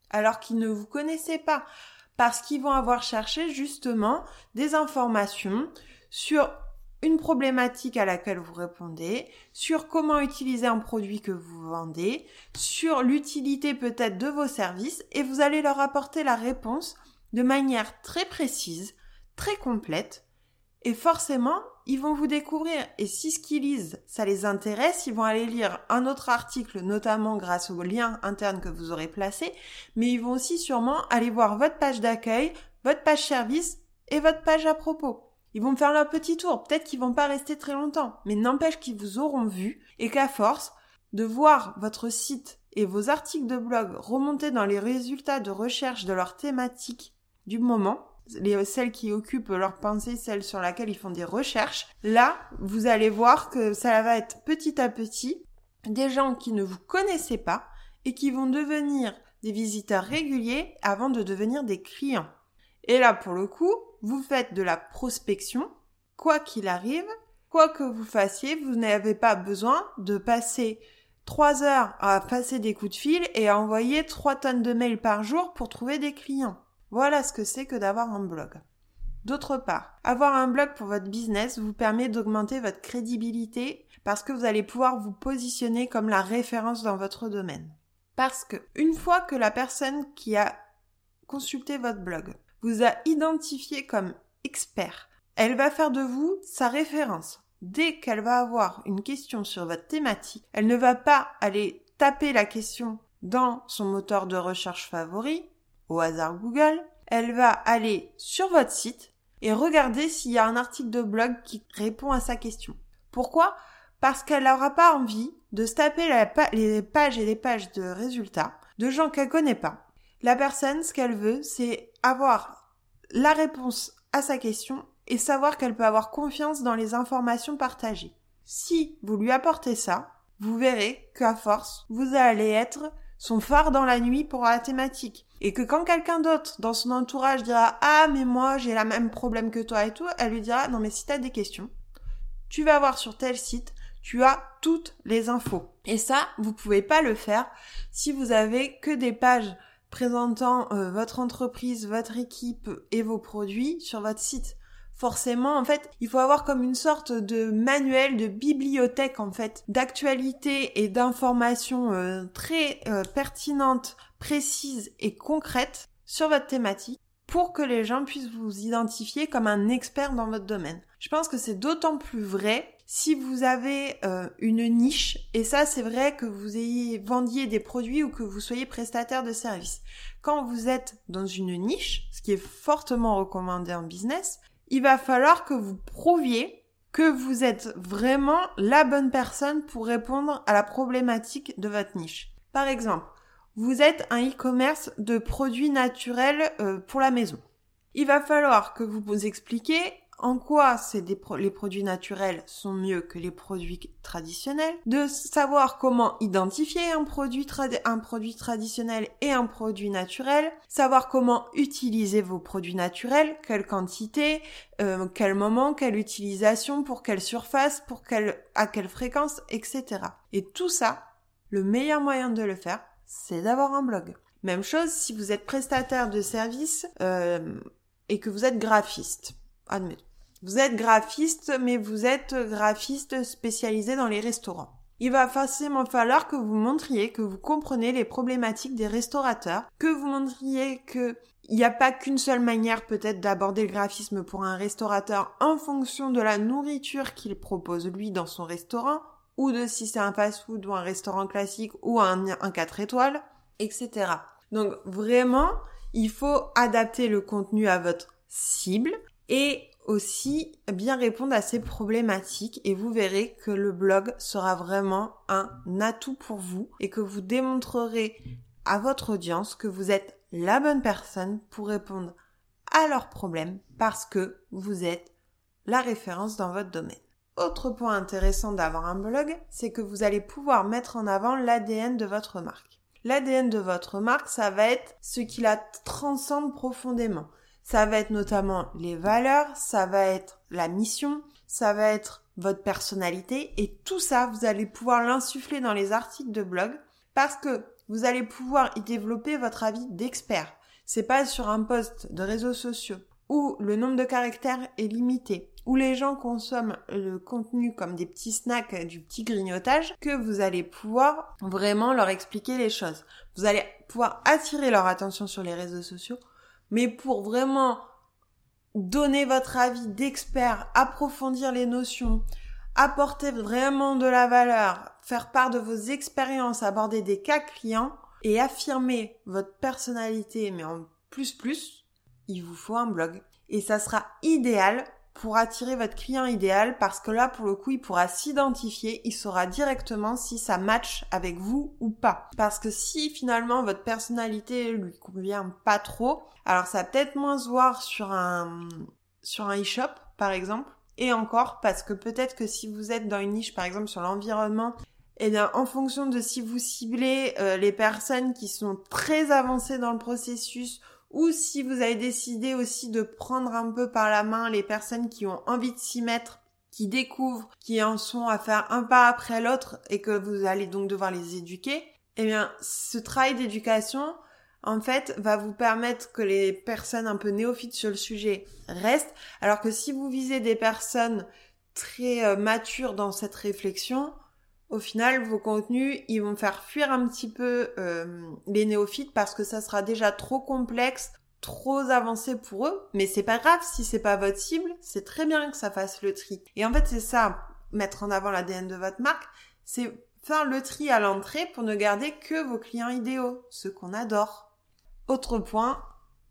alors 0.09 0.39
qu'ils 0.39 0.57
ne 0.57 0.67
vous 0.67 0.87
connaissaient 0.87 1.39
pas 1.39 1.65
parce 2.17 2.41
qu'ils 2.41 2.61
vont 2.61 2.71
avoir 2.71 3.03
cherché 3.03 3.49
justement 3.51 4.25
des 4.55 4.75
informations 4.75 5.69
sur 6.09 6.51
une 7.01 7.17
problématique 7.17 7.95
à 7.95 8.03
laquelle 8.03 8.39
vous 8.39 8.53
répondez, 8.53 9.27
sur 9.53 9.87
comment 9.87 10.19
utiliser 10.19 10.67
un 10.67 10.79
produit 10.79 11.21
que 11.21 11.31
vous 11.31 11.61
vendez, 11.69 12.27
sur 12.57 13.03
l'utilité 13.03 13.73
peut-être 13.73 14.17
de 14.17 14.27
vos 14.27 14.47
services 14.47 15.05
et 15.13 15.23
vous 15.23 15.39
allez 15.39 15.61
leur 15.61 15.79
apporter 15.79 16.23
la 16.23 16.35
réponse 16.35 16.97
de 17.31 17.43
manière 17.43 18.01
très 18.01 18.25
précise, 18.25 18.95
très 19.35 19.55
complète 19.55 20.25
et 20.83 20.93
forcément, 20.93 21.59
ils 21.85 21.99
vont 21.99 22.13
vous 22.13 22.27
découvrir. 22.27 22.85
Et 22.97 23.05
si 23.05 23.31
ce 23.31 23.39
qu'ils 23.39 23.63
lisent, 23.63 24.01
ça 24.05 24.23
les 24.25 24.45
intéresse, 24.45 25.07
ils 25.07 25.13
vont 25.13 25.23
aller 25.23 25.45
lire 25.45 25.79
un 25.89 26.05
autre 26.05 26.29
article, 26.29 26.81
notamment 26.81 27.35
grâce 27.35 27.69
au 27.69 27.81
lien 27.83 28.19
interne 28.21 28.61
que 28.61 28.69
vous 28.69 28.91
aurez 28.91 29.07
placé. 29.07 29.51
Mais 29.95 30.07
ils 30.07 30.21
vont 30.21 30.31
aussi 30.31 30.57
sûrement 30.57 31.05
aller 31.09 31.29
voir 31.29 31.57
votre 31.57 31.77
page 31.77 31.99
d'accueil, 31.99 32.53
votre 32.83 33.03
page 33.03 33.25
service 33.25 33.79
et 34.07 34.19
votre 34.19 34.43
page 34.43 34.65
à 34.65 34.73
propos. 34.73 35.23
Ils 35.53 35.61
vont 35.61 35.75
faire 35.75 35.91
leur 35.91 36.09
petit 36.09 36.37
tour. 36.37 36.63
Peut-être 36.63 36.85
qu'ils 36.85 36.99
vont 36.99 37.13
pas 37.13 37.27
rester 37.27 37.57
très 37.57 37.73
longtemps. 37.73 38.17
Mais 38.25 38.35
n'empêche 38.35 38.79
qu'ils 38.79 38.97
vous 38.97 39.19
auront 39.19 39.45
vu 39.45 39.83
et 39.97 40.09
qu'à 40.09 40.27
force 40.27 40.73
de 41.11 41.23
voir 41.23 41.73
votre 41.79 42.09
site 42.09 42.59
et 42.73 42.85
vos 42.85 43.09
articles 43.09 43.47
de 43.47 43.57
blog 43.57 43.95
remonter 43.95 44.51
dans 44.51 44.65
les 44.65 44.79
résultats 44.79 45.39
de 45.39 45.51
recherche 45.51 46.05
de 46.05 46.13
leur 46.13 46.37
thématique 46.37 47.15
du 47.47 47.57
moment, 47.57 48.08
les, 48.39 48.63
celles 48.65 48.91
qui 48.91 49.11
occupent 49.11 49.49
leur 49.49 49.77
pensée, 49.79 50.15
celles 50.15 50.43
sur 50.43 50.59
laquelle 50.59 50.89
ils 50.89 50.97
font 50.97 51.11
des 51.11 51.23
recherches, 51.23 51.87
là, 52.03 52.37
vous 52.59 52.87
allez 52.87 53.09
voir 53.09 53.49
que 53.49 53.73
ça 53.73 54.01
va 54.01 54.17
être 54.17 54.43
petit 54.43 54.79
à 54.79 54.89
petit 54.89 55.43
des 55.85 56.09
gens 56.09 56.35
qui 56.35 56.51
ne 56.51 56.63
vous 56.63 56.77
connaissaient 56.77 57.37
pas 57.37 57.65
et 58.05 58.13
qui 58.13 58.31
vont 58.31 58.47
devenir 58.47 59.13
des 59.43 59.51
visiteurs 59.51 60.03
réguliers 60.03 60.75
avant 60.81 61.09
de 61.09 61.23
devenir 61.23 61.63
des 61.63 61.81
clients. 61.81 62.27
Et 62.85 62.99
là, 62.99 63.13
pour 63.13 63.33
le 63.33 63.47
coup, 63.47 63.73
vous 64.01 64.21
faites 64.21 64.53
de 64.53 64.61
la 64.61 64.77
prospection, 64.77 65.69
quoi 66.17 66.39
qu'il 66.39 66.67
arrive, 66.67 67.07
quoi 67.49 67.69
que 67.69 67.83
vous 67.83 68.03
fassiez, 68.03 68.55
vous 68.55 68.75
n'avez 68.75 69.15
pas 69.15 69.35
besoin 69.35 69.85
de 69.97 70.17
passer 70.17 70.79
trois 71.25 71.63
heures 71.63 71.93
à 71.99 72.19
passer 72.21 72.59
des 72.59 72.73
coups 72.73 72.91
de 72.91 72.97
fil 72.97 73.21
et 73.35 73.49
à 73.49 73.57
envoyer 73.57 74.05
trois 74.05 74.35
tonnes 74.35 74.63
de 74.63 74.73
mails 74.73 74.99
par 74.99 75.23
jour 75.23 75.53
pour 75.53 75.69
trouver 75.69 75.99
des 75.99 76.13
clients. 76.13 76.57
Voilà 76.91 77.23
ce 77.23 77.33
que 77.33 77.43
c'est 77.43 77.65
que 77.65 77.75
d'avoir 77.75 78.13
un 78.13 78.23
blog. 78.23 78.53
D'autre 79.25 79.57
part, 79.57 79.99
avoir 80.03 80.33
un 80.33 80.47
blog 80.47 80.73
pour 80.75 80.87
votre 80.87 81.09
business 81.09 81.59
vous 81.59 81.73
permet 81.73 82.09
d'augmenter 82.09 82.59
votre 82.59 82.81
crédibilité 82.81 83.87
parce 84.03 84.23
que 84.23 84.31
vous 84.31 84.45
allez 84.45 84.63
pouvoir 84.63 84.99
vous 84.99 85.11
positionner 85.11 85.87
comme 85.87 86.09
la 86.09 86.21
référence 86.21 86.83
dans 86.83 86.97
votre 86.97 87.29
domaine. 87.29 87.69
Parce 88.15 88.43
que 88.43 88.57
une 88.75 88.95
fois 88.95 89.21
que 89.21 89.35
la 89.35 89.51
personne 89.51 90.13
qui 90.15 90.35
a 90.35 90.57
consulté 91.27 91.77
votre 91.77 91.99
blog 91.99 92.33
vous 92.61 92.83
a 92.83 92.95
identifié 93.05 93.85
comme 93.85 94.13
expert, 94.43 95.09
elle 95.35 95.55
va 95.55 95.69
faire 95.69 95.91
de 95.91 96.01
vous 96.01 96.37
sa 96.43 96.69
référence. 96.69 97.43
Dès 97.61 97.99
qu'elle 97.99 98.21
va 98.21 98.39
avoir 98.39 98.81
une 98.85 99.03
question 99.03 99.43
sur 99.43 99.65
votre 99.65 99.87
thématique, 99.87 100.47
elle 100.53 100.67
ne 100.67 100.75
va 100.75 100.95
pas 100.95 101.29
aller 101.41 101.85
taper 101.97 102.33
la 102.33 102.45
question 102.45 102.99
dans 103.21 103.63
son 103.67 103.85
moteur 103.85 104.27
de 104.27 104.37
recherche 104.37 104.89
favori, 104.89 105.49
au 105.89 105.99
hasard 105.99 106.37
Google, 106.37 106.79
elle 107.07 107.33
va 107.33 107.49
aller 107.49 108.13
sur 108.17 108.49
votre 108.49 108.71
site 108.71 109.13
et 109.41 109.51
regarder 109.51 110.07
s'il 110.09 110.31
y 110.31 110.37
a 110.37 110.45
un 110.45 110.55
article 110.55 110.89
de 110.89 111.01
blog 111.01 111.35
qui 111.43 111.65
répond 111.73 112.11
à 112.11 112.19
sa 112.19 112.35
question. 112.35 112.75
Pourquoi? 113.11 113.55
Parce 113.99 114.23
qu'elle 114.23 114.43
n'aura 114.43 114.71
pas 114.71 114.95
envie 114.95 115.33
de 115.51 115.65
se 115.65 115.73
taper 115.73 116.07
les 116.53 116.81
pages 116.81 117.17
et 117.17 117.25
les 117.25 117.35
pages 117.35 117.71
de 117.71 117.83
résultats 117.83 118.53
de 118.77 118.89
gens 118.89 119.09
qu'elle 119.09 119.29
connaît 119.29 119.55
pas. 119.55 119.87
La 120.21 120.35
personne, 120.35 120.83
ce 120.83 120.93
qu'elle 120.93 121.15
veut, 121.15 121.41
c'est 121.43 121.91
avoir 122.03 122.73
la 123.11 123.33
réponse 123.33 123.93
à 124.13 124.21
sa 124.21 124.37
question 124.37 124.85
et 125.07 125.17
savoir 125.17 125.57
qu'elle 125.57 125.75
peut 125.75 125.85
avoir 125.85 126.11
confiance 126.11 126.61
dans 126.61 126.75
les 126.75 126.93
informations 126.93 127.57
partagées. 127.57 128.15
Si 128.45 128.97
vous 129.01 129.17
lui 129.17 129.31
apportez 129.31 129.75
ça, 129.75 130.11
vous 130.39 130.57
verrez 130.57 131.11
qu'à 131.15 131.35
force, 131.35 131.85
vous 131.89 132.15
allez 132.15 132.49
être 132.49 132.91
son 133.19 133.41
phare 133.41 133.71
dans 133.71 133.85
la 133.85 133.99
nuit 133.99 134.23
pour 134.23 134.43
la 134.43 134.57
thématique. 134.57 135.27
Et 135.41 135.53
que 135.53 135.61
quand 135.61 135.83
quelqu'un 135.83 136.19
d'autre 136.19 136.55
dans 136.59 136.73
son 136.73 136.89
entourage 136.89 137.43
dira 137.43 137.77
Ah 137.81 138.07
mais 138.11 138.25
moi 138.25 138.57
j'ai 138.57 138.73
la 138.73 138.85
même 138.85 139.11
problème 139.11 139.51
que 139.51 139.59
toi 139.59 139.85
et 139.85 139.93
tout, 139.93 140.07
elle 140.17 140.31
lui 140.31 140.41
dira 140.41 140.67
Non 140.69 140.79
mais 140.79 140.89
si 140.89 141.05
t'as 141.05 141.19
des 141.19 141.29
questions, 141.29 141.69
tu 142.49 142.63
vas 142.63 142.79
voir 142.79 142.97
sur 142.97 143.15
tel 143.15 143.37
site, 143.37 143.73
tu 144.01 144.23
as 144.23 144.41
toutes 144.61 144.95
les 145.05 145.29
infos. 145.29 145.69
Et 145.85 145.97
ça, 145.97 146.27
vous 146.37 146.53
pouvez 146.53 146.81
pas 146.81 147.01
le 147.01 147.13
faire 147.13 147.45
si 147.91 148.11
vous 148.11 148.31
avez 148.31 148.79
que 148.79 148.95
des 148.95 149.13
pages 149.13 149.55
présentant 149.91 150.71
euh, 150.71 150.89
votre 150.91 151.19
entreprise, 151.19 151.87
votre 151.87 152.17
équipe 152.17 152.69
et 152.91 153.01
vos 153.01 153.17
produits 153.17 153.81
sur 153.81 154.01
votre 154.01 154.19
site 154.19 154.55
forcément, 154.99 155.57
en 155.57 155.63
fait, 155.63 155.89
il 156.01 156.09
faut 156.09 156.19
avoir 156.19 156.43
comme 156.43 156.61
une 156.61 156.75
sorte 156.75 157.13
de 157.13 157.49
manuel, 157.51 158.17
de 158.17 158.27
bibliothèque, 158.27 159.21
en 159.21 159.31
fait, 159.31 159.63
d'actualité 159.69 160.83
et 160.83 160.89
d'informations 160.89 161.93
euh, 161.93 162.25
très 162.33 162.81
euh, 162.87 163.03
pertinentes, 163.15 163.95
précises 164.19 164.91
et 164.99 165.15
concrètes 165.15 165.87
sur 166.05 166.27
votre 166.27 166.47
thématique 166.47 166.99
pour 167.27 167.53
que 167.53 167.61
les 167.61 167.85
gens 167.85 168.03
puissent 168.03 168.31
vous 168.31 168.59
identifier 168.59 169.27
comme 169.27 169.47
un 169.47 169.69
expert 169.69 170.13
dans 170.13 170.29
votre 170.29 170.45
domaine. 170.45 170.81
Je 170.99 171.07
pense 171.07 171.29
que 171.29 171.37
c'est 171.37 171.59
d'autant 171.59 171.97
plus 171.97 172.23
vrai 172.23 172.75
si 172.85 173.13
vous 173.13 173.43
avez 173.43 174.03
euh, 174.03 174.27
une 174.39 174.67
niche, 174.67 175.29
et 175.35 175.43
ça 175.43 175.67
c'est 175.67 175.83
vrai 175.83 176.15
que 176.15 176.25
vous 176.25 176.57
ayez 176.57 176.97
vendiez 176.97 177.45
des 177.45 177.59
produits 177.59 178.01
ou 178.01 178.09
que 178.09 178.23
vous 178.23 178.39
soyez 178.39 178.65
prestataire 178.65 179.23
de 179.23 179.31
services. 179.31 179.81
Quand 180.23 180.43
vous 180.43 180.67
êtes 180.67 180.95
dans 181.07 181.27
une 181.27 181.55
niche, 181.55 182.09
ce 182.11 182.23
qui 182.23 182.31
est 182.31 182.37
fortement 182.37 183.15
recommandé 183.17 183.75
en 183.75 183.83
business, 183.83 184.39
il 184.69 184.81
va 184.81 184.97
falloir 184.97 185.45
que 185.45 185.53
vous 185.53 185.75
prouviez 185.75 186.63
que 186.91 187.09
vous 187.09 187.43
êtes 187.43 187.73
vraiment 187.75 188.39
la 188.57 188.83
bonne 188.83 189.11
personne 189.11 189.63
pour 189.65 189.85
répondre 189.85 190.43
à 190.47 190.53
la 190.53 190.63
problématique 190.63 191.59
de 191.59 191.69
votre 191.69 191.95
niche. 191.97 192.31
Par 192.51 192.67
exemple, 192.67 193.05
vous 193.55 193.81
êtes 193.81 194.07
un 194.09 194.27
e-commerce 194.27 194.91
de 194.97 195.17
produits 195.17 195.69
naturels 195.69 196.51
euh, 196.59 196.79
pour 196.79 196.99
la 196.99 197.11
maison. 197.11 197.39
Il 197.93 198.07
va 198.07 198.21
falloir 198.21 198.73
que 198.73 198.83
vous 198.83 199.01
vous 199.01 199.25
expliquiez 199.25 199.79
en 200.21 200.37
quoi 200.37 200.75
les 201.37 201.49
produits 201.49 201.83
naturels 201.83 202.43
sont 202.45 202.73
mieux 202.73 203.01
que 203.01 203.19
les 203.19 203.31
produits 203.31 203.79
traditionnels, 204.03 204.75
de 204.85 205.07
savoir 205.07 205.77
comment 205.77 206.17
identifier 206.19 206.91
un 206.91 207.03
produit, 207.03 207.47
un 207.85 207.99
produit 207.99 208.35
traditionnel 208.35 209.07
et 209.21 209.31
un 209.31 209.45
produit 209.45 209.89
naturel, 209.89 210.51
savoir 210.67 211.07
comment 211.07 211.45
utiliser 211.53 212.21
vos 212.21 212.39
produits 212.39 212.75
naturels, 212.75 213.37
quelle 213.45 213.65
quantité, 213.65 214.41
euh, 214.81 215.07
quel 215.07 215.35
moment, 215.35 215.73
quelle 215.73 215.95
utilisation, 215.95 216.83
pour 216.83 217.03
quelle 217.03 217.21
surface, 217.21 217.81
pour 217.87 218.03
quelle, 218.03 218.43
à 218.55 218.67
quelle 218.67 218.89
fréquence, 218.89 219.41
etc. 219.49 220.01
Et 220.33 220.43
tout 220.43 220.69
ça, 220.69 221.03
le 221.49 221.63
meilleur 221.63 222.01
moyen 222.01 222.29
de 222.29 222.43
le 222.43 222.55
faire, 222.55 222.81
c'est 223.05 223.41
d'avoir 223.41 223.73
un 223.73 223.83
blog. 223.83 224.15
Même 224.43 224.63
chose 224.63 224.89
si 224.89 225.13
vous 225.13 225.31
êtes 225.31 225.45
prestataire 225.45 226.09
de 226.09 226.21
services 226.21 226.87
euh, 227.01 227.59
et 228.07 228.19
que 228.19 228.29
vous 228.29 228.45
êtes 228.45 228.59
graphiste. 228.59 229.33
Admettons. 229.67 230.08
Vous 230.41 230.57
êtes 230.57 230.75
graphiste, 230.75 231.51
mais 231.59 231.77
vous 231.77 232.05
êtes 232.05 232.33
graphiste 232.33 233.23
spécialisé 233.23 233.95
dans 233.95 234.07
les 234.07 234.21
restaurants. 234.21 234.79
Il 235.01 235.11
va 235.11 235.27
forcément 235.27 235.85
falloir 235.85 236.27
que 236.27 236.35
vous 236.35 236.55
montriez 236.55 237.11
que 237.11 237.21
vous 237.21 237.37
comprenez 237.37 237.91
les 237.91 238.05
problématiques 238.05 238.75
des 238.75 238.87
restaurateurs, 238.87 239.63
que 239.79 239.87
vous 239.87 240.07
montriez 240.07 240.79
que 240.85 241.17
il 241.51 241.55
n'y 241.55 241.63
a 241.63 241.71
pas 241.71 241.91
qu'une 241.91 242.19
seule 242.19 242.41
manière 242.41 242.85
peut-être 242.85 243.19
d'aborder 243.19 243.63
le 243.63 243.73
graphisme 243.73 244.23
pour 244.23 244.43
un 244.43 244.55
restaurateur 244.55 245.35
en 245.39 245.57
fonction 245.57 246.11
de 246.11 246.21
la 246.21 246.37
nourriture 246.37 247.15
qu'il 247.15 247.39
propose 247.39 247.87
lui 247.87 248.11
dans 248.11 248.27
son 248.27 248.43
restaurant, 248.43 249.01
ou 249.35 249.51
de 249.51 249.65
si 249.65 249.87
c'est 249.87 249.99
un 249.99 250.13
fast-food 250.13 250.65
ou 250.65 250.73
un 250.73 250.81
restaurant 250.81 251.25
classique 251.25 251.71
ou 251.81 251.99
un, 251.99 252.25
un 252.41 252.51
4 252.51 252.81
étoiles, 252.81 253.23
etc. 253.57 254.11
Donc 254.51 254.73
vraiment, 254.85 255.49
il 255.93 256.09
faut 256.09 256.43
adapter 256.55 257.07
le 257.07 257.21
contenu 257.21 257.67
à 257.67 257.79
votre 257.79 258.13
cible 258.27 258.91
et 259.27 259.68
aussi 259.89 260.51
bien 260.71 260.95
répondre 260.95 261.33
à 261.33 261.41
ces 261.41 261.59
problématiques 261.59 262.61
et 262.63 262.75
vous 262.75 262.93
verrez 262.93 263.35
que 263.43 263.49
le 263.49 263.71
blog 263.71 264.13
sera 264.19 264.53
vraiment 264.53 265.15
un 265.27 265.49
atout 265.81 266.13
pour 266.13 266.37
vous 266.37 266.69
et 266.79 266.91
que 266.91 267.01
vous 267.01 267.21
démontrerez 267.21 268.15
à 268.65 268.77
votre 268.77 269.13
audience 269.13 269.55
que 269.55 269.67
vous 269.67 269.89
êtes 269.89 270.19
la 270.31 270.59
bonne 270.59 270.83
personne 270.83 271.39
pour 271.49 271.69
répondre 271.69 272.13
à 272.71 272.87
leurs 272.87 273.09
problèmes 273.09 273.57
parce 273.79 274.05
que 274.05 274.37
vous 274.51 274.83
êtes 274.83 275.11
la 275.65 275.81
référence 275.81 276.37
dans 276.37 276.53
votre 276.53 276.69
domaine. 276.69 276.95
Autre 277.35 277.71
point 277.71 277.95
intéressant 277.95 278.51
d'avoir 278.51 278.85
un 278.85 278.95
blog, 278.95 279.39
c'est 279.49 279.71
que 279.71 279.81
vous 279.81 280.03
allez 280.03 280.21
pouvoir 280.21 280.65
mettre 280.65 280.97
en 280.97 281.07
avant 281.07 281.35
l'ADN 281.35 281.97
de 281.97 282.05
votre 282.05 282.41
marque. 282.41 282.79
L'ADN 283.05 283.49
de 283.49 283.57
votre 283.57 284.01
marque, 284.01 284.27
ça 284.27 284.51
va 284.51 284.69
être 284.69 284.93
ce 285.01 285.21
qui 285.21 285.41
la 285.41 285.57
transcende 285.83 286.53
profondément. 286.53 287.27
Ça 287.71 287.85
va 287.85 287.99
être 287.99 288.09
notamment 288.09 288.71
les 288.73 288.95
valeurs, 288.95 289.45
ça 289.55 289.85
va 289.85 290.03
être 290.05 290.39
la 290.49 290.67
mission, 290.67 291.21
ça 291.45 291.71
va 291.71 291.89
être 291.89 292.23
votre 292.35 292.63
personnalité 292.63 293.53
et 293.57 293.75
tout 293.85 293.99
ça, 293.99 294.25
vous 294.25 294.43
allez 294.43 294.65
pouvoir 294.65 295.03
l'insuffler 295.03 295.61
dans 295.61 295.73
les 295.73 295.91
articles 295.91 296.31
de 296.31 296.41
blog 296.41 296.71
parce 297.13 297.35
que 297.35 297.63
vous 297.87 298.05
allez 298.05 298.23
pouvoir 298.23 298.71
y 298.75 298.81
développer 298.81 299.37
votre 299.37 299.61
avis 299.63 299.85
d'expert. 299.91 300.51
C'est 300.87 301.03
pas 301.03 301.27
sur 301.27 301.47
un 301.47 301.61
post 301.61 302.11
de 302.11 302.23
réseaux 302.23 302.55
sociaux 302.55 302.97
où 303.29 303.55
le 303.59 303.75
nombre 303.75 303.97
de 303.97 304.03
caractères 304.03 304.67
est 304.79 304.91
limité, 304.91 305.51
où 305.67 305.75
les 305.75 305.93
gens 305.93 306.15
consomment 306.15 306.77
le 306.87 307.19
contenu 307.19 307.75
comme 307.75 307.95
des 307.95 308.07
petits 308.07 308.31
snacks, 308.31 308.87
du 308.87 308.99
petit 308.99 309.23
grignotage, 309.23 309.93
que 310.01 310.15
vous 310.15 310.41
allez 310.41 310.63
pouvoir 310.63 311.37
vraiment 311.39 311.93
leur 311.93 312.09
expliquer 312.09 312.57
les 312.57 312.71
choses. 312.71 313.05
Vous 313.37 313.45
allez 313.45 313.63
pouvoir 313.87 314.23
attirer 314.25 314.71
leur 314.71 314.87
attention 314.87 315.27
sur 315.27 315.43
les 315.43 315.53
réseaux 315.53 315.83
sociaux 315.83 316.17
mais 316.71 316.87
pour 316.87 317.23
vraiment 317.23 317.79
donner 318.75 319.25
votre 319.25 319.57
avis 319.57 319.87
d'expert, 319.87 320.69
approfondir 320.73 321.51
les 321.51 321.65
notions, 321.65 322.23
apporter 322.75 323.31
vraiment 323.31 323.95
de 323.95 324.05
la 324.05 324.27
valeur, 324.27 324.91
faire 325.01 325.31
part 325.31 325.49
de 325.49 325.59
vos 325.59 325.75
expériences, 325.75 326.63
aborder 326.63 327.01
des 327.01 327.21
cas 327.21 327.39
clients 327.39 327.91
et 328.23 328.39
affirmer 328.39 329.17
votre 329.25 329.53
personnalité, 329.55 330.51
mais 330.51 330.63
en 330.63 330.85
plus 331.09 331.33
plus, 331.33 331.85
il 332.27 332.43
vous 332.43 332.55
faut 332.55 332.77
un 332.77 332.85
blog. 332.85 333.21
Et 333.49 333.61
ça 333.61 333.79
sera 333.79 334.05
idéal 334.21 334.85
pour 335.19 335.35
attirer 335.35 335.75
votre 335.75 335.95
client 335.95 336.25
idéal 336.25 336.77
parce 336.77 337.01
que 337.01 337.11
là, 337.11 337.27
pour 337.27 337.45
le 337.45 337.55
coup, 337.55 337.71
il 337.71 337.81
pourra 337.81 338.07
s'identifier, 338.07 339.01
il 339.03 339.11
saura 339.11 339.47
directement 339.47 340.15
si 340.15 340.37
ça 340.37 340.57
match 340.57 341.05
avec 341.11 341.37
vous 341.37 341.75
ou 341.81 341.89
pas. 341.89 342.29
Parce 342.37 342.57
que 342.57 342.71
si 342.71 343.09
finalement 343.09 343.63
votre 343.63 343.83
personnalité 343.83 344.71
lui 344.71 344.97
convient 344.97 345.53
pas 345.65 345.77
trop, 345.77 346.23
alors 346.45 346.67
ça 346.67 346.79
va 346.79 346.83
peut-être 346.85 347.15
moins 347.15 347.37
se 347.37 347.49
voir 347.49 347.81
sur 347.81 348.13
un, 348.13 348.69
sur 349.21 349.49
un 349.49 349.59
e-shop, 349.59 349.89
par 350.17 350.31
exemple. 350.31 350.69
Et 350.97 351.11
encore, 351.11 351.59
parce 351.61 351.83
que 351.83 351.93
peut-être 351.93 352.35
que 352.35 352.47
si 352.47 352.71
vous 352.71 352.91
êtes 352.91 353.07
dans 353.07 353.19
une 353.19 353.33
niche, 353.33 353.53
par 353.53 353.65
exemple, 353.65 353.87
sur 353.87 354.01
l'environnement, 354.01 354.73
eh 355.17 355.29
bien, 355.29 355.51
en 355.53 355.65
fonction 355.65 356.05
de 356.05 356.21
si 356.21 356.39
vous 356.41 356.59
ciblez 356.59 357.33
euh, 357.39 357.57
les 357.57 357.73
personnes 357.73 358.33
qui 358.33 358.47
sont 358.47 358.77
très 358.89 359.31
avancées 359.31 359.79
dans 359.79 359.91
le 359.91 359.97
processus 359.97 360.79
ou 361.11 361.31
si 361.31 361.63
vous 361.63 361.81
avez 361.81 361.95
décidé 361.95 362.53
aussi 362.53 362.89
de 362.89 363.01
prendre 363.01 363.53
un 363.53 363.71
peu 363.71 363.91
par 363.91 364.09
la 364.09 364.23
main 364.23 364.49
les 364.49 364.63
personnes 364.63 365.09
qui 365.09 365.25
ont 365.25 365.41
envie 365.47 365.73
de 365.73 365.79
s'y 365.79 366.01
mettre, 366.01 366.39
qui 366.71 366.87
découvrent, 366.87 367.49
qui 367.59 367.81
en 367.81 367.97
sont 367.97 368.27
à 368.27 368.37
faire 368.37 368.71
un 368.71 368.83
pas 368.83 369.07
après 369.07 369.41
l'autre 369.41 369.79
et 369.89 370.01
que 370.01 370.11
vous 370.11 370.45
allez 370.45 370.67
donc 370.67 370.87
devoir 370.87 371.11
les 371.11 371.35
éduquer, 371.35 371.83
eh 372.17 372.25
bien, 372.25 372.51
ce 372.61 372.97
travail 372.97 373.35
d'éducation, 373.35 374.13
en 374.61 374.81
fait, 374.81 375.13
va 375.17 375.37
vous 375.37 375.53
permettre 375.53 376.11
que 376.11 376.21
les 376.21 376.51
personnes 376.53 377.07
un 377.07 377.15
peu 377.15 377.29
néophytes 377.29 377.73
sur 377.73 377.89
le 377.89 377.95
sujet 377.95 378.45
restent, 378.67 379.13
alors 379.41 379.61
que 379.61 379.71
si 379.71 379.91
vous 379.91 380.09
visez 380.09 380.41
des 380.41 380.55
personnes 380.55 381.25
très 381.73 382.25
euh, 382.25 382.35
matures 382.35 382.93
dans 382.93 383.11
cette 383.11 383.35
réflexion, 383.35 384.13
au 384.69 384.79
final, 384.79 385.23
vos 385.23 385.39
contenus, 385.39 386.01
ils 386.07 386.21
vont 386.21 386.35
faire 386.35 386.63
fuir 386.63 386.91
un 386.91 387.07
petit 387.07 387.31
peu 387.31 387.71
euh, 387.77 388.31
les 388.47 388.65
néophytes 388.65 389.13
parce 389.13 389.33
que 389.33 389.43
ça 389.43 389.61
sera 389.61 389.81
déjà 389.81 390.11
trop 390.11 390.39
complexe, 390.39 391.11
trop 391.41 391.79
avancé 391.79 392.35
pour 392.35 392.67
eux. 392.67 392.87
Mais 392.93 393.07
c'est 393.07 393.23
pas 393.23 393.39
grave 393.39 393.61
si 393.63 393.83
c'est 393.83 394.01
pas 394.01 394.15
votre 394.15 394.37
cible, 394.37 394.71
c'est 394.81 395.05
très 395.05 395.25
bien 395.25 395.49
que 395.49 395.57
ça 395.57 395.71
fasse 395.71 396.01
le 396.01 396.13
tri. 396.13 396.43
Et 396.55 396.65
en 396.65 396.73
fait, 396.73 396.87
c'est 396.87 396.99
ça, 396.99 397.47
mettre 397.71 398.03
en 398.03 398.11
avant 398.11 398.29
l'ADN 398.29 398.67
de 398.67 398.75
votre 398.75 399.01
marque, 399.01 399.27
c'est 399.65 399.91
faire 400.21 400.45
le 400.45 400.61
tri 400.61 400.89
à 400.89 400.99
l'entrée 400.99 401.47
pour 401.53 401.63
ne 401.63 401.75
garder 401.75 402.11
que 402.11 402.43
vos 402.47 402.59
clients 402.59 402.89
idéaux, 402.89 403.45
ceux 403.49 403.71
qu'on 403.71 403.93
adore. 403.93 404.51
Autre 405.07 405.39
point, 405.39 405.81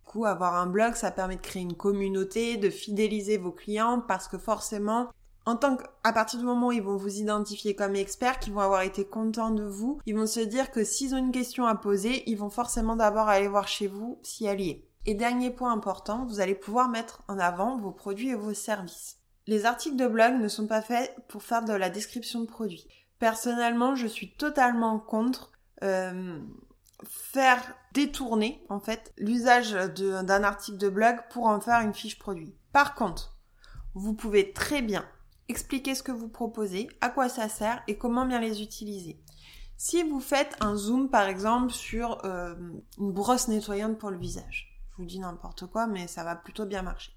coup, 0.08 0.24
avoir 0.24 0.56
un 0.56 0.66
blog, 0.66 0.94
ça 0.94 1.10
permet 1.10 1.36
de 1.36 1.42
créer 1.42 1.62
une 1.62 1.76
communauté, 1.76 2.56
de 2.56 2.70
fidéliser 2.70 3.36
vos 3.36 3.52
clients 3.52 4.00
parce 4.00 4.26
que 4.26 4.38
forcément, 4.38 5.10
en 5.48 5.56
tant 5.56 5.78
qu'à 5.78 6.12
partir 6.12 6.38
du 6.38 6.44
moment 6.44 6.66
où 6.66 6.72
ils 6.72 6.82
vont 6.82 6.98
vous 6.98 7.20
identifier 7.20 7.74
comme 7.74 7.96
expert, 7.96 8.38
qu'ils 8.38 8.52
vont 8.52 8.60
avoir 8.60 8.82
été 8.82 9.06
contents 9.06 9.50
de 9.50 9.64
vous, 9.64 9.98
ils 10.04 10.14
vont 10.14 10.26
se 10.26 10.40
dire 10.40 10.70
que 10.70 10.84
s'ils 10.84 11.14
ont 11.14 11.18
une 11.18 11.32
question 11.32 11.64
à 11.64 11.74
poser, 11.74 12.22
ils 12.28 12.36
vont 12.36 12.50
forcément 12.50 12.96
d'abord 12.96 13.28
aller 13.28 13.48
voir 13.48 13.66
chez 13.66 13.86
vous 13.86 14.18
si 14.22 14.44
elle 14.44 14.60
y 14.60 14.68
est. 14.68 14.84
Et 15.06 15.14
dernier 15.14 15.50
point 15.50 15.72
important, 15.72 16.26
vous 16.26 16.40
allez 16.40 16.54
pouvoir 16.54 16.90
mettre 16.90 17.22
en 17.28 17.38
avant 17.38 17.78
vos 17.78 17.92
produits 17.92 18.28
et 18.28 18.34
vos 18.34 18.52
services. 18.52 19.20
Les 19.46 19.64
articles 19.64 19.96
de 19.96 20.06
blog 20.06 20.34
ne 20.34 20.48
sont 20.48 20.66
pas 20.66 20.82
faits 20.82 21.16
pour 21.28 21.42
faire 21.42 21.64
de 21.64 21.72
la 21.72 21.88
description 21.88 22.40
de 22.40 22.46
produits. 22.46 22.86
Personnellement, 23.18 23.94
je 23.94 24.06
suis 24.06 24.34
totalement 24.34 24.98
contre 24.98 25.52
euh, 25.82 26.40
faire 27.06 27.62
détourner 27.94 28.62
en 28.68 28.80
fait 28.80 29.14
l'usage 29.16 29.72
d'un 29.72 30.44
article 30.44 30.76
de 30.76 30.90
blog 30.90 31.16
pour 31.30 31.46
en 31.46 31.58
faire 31.58 31.80
une 31.80 31.94
fiche 31.94 32.18
produit. 32.18 32.54
Par 32.70 32.94
contre, 32.94 33.38
vous 33.94 34.12
pouvez 34.12 34.52
très 34.52 34.82
bien 34.82 35.06
expliquer 35.48 35.94
ce 35.94 36.02
que 36.02 36.12
vous 36.12 36.28
proposez, 36.28 36.88
à 37.00 37.08
quoi 37.08 37.28
ça 37.28 37.48
sert 37.48 37.82
et 37.86 37.96
comment 37.96 38.26
bien 38.26 38.40
les 38.40 38.62
utiliser. 38.62 39.18
Si 39.76 40.02
vous 40.02 40.20
faites 40.20 40.56
un 40.60 40.76
zoom 40.76 41.08
par 41.08 41.28
exemple 41.28 41.72
sur 41.72 42.24
euh, 42.24 42.54
une 42.98 43.12
brosse 43.12 43.48
nettoyante 43.48 43.98
pour 43.98 44.10
le 44.10 44.18
visage, 44.18 44.80
je 44.90 44.96
vous 44.96 45.04
dis 45.04 45.20
n'importe 45.20 45.66
quoi 45.66 45.86
mais 45.86 46.06
ça 46.06 46.24
va 46.24 46.34
plutôt 46.34 46.66
bien 46.66 46.82
marcher. 46.82 47.12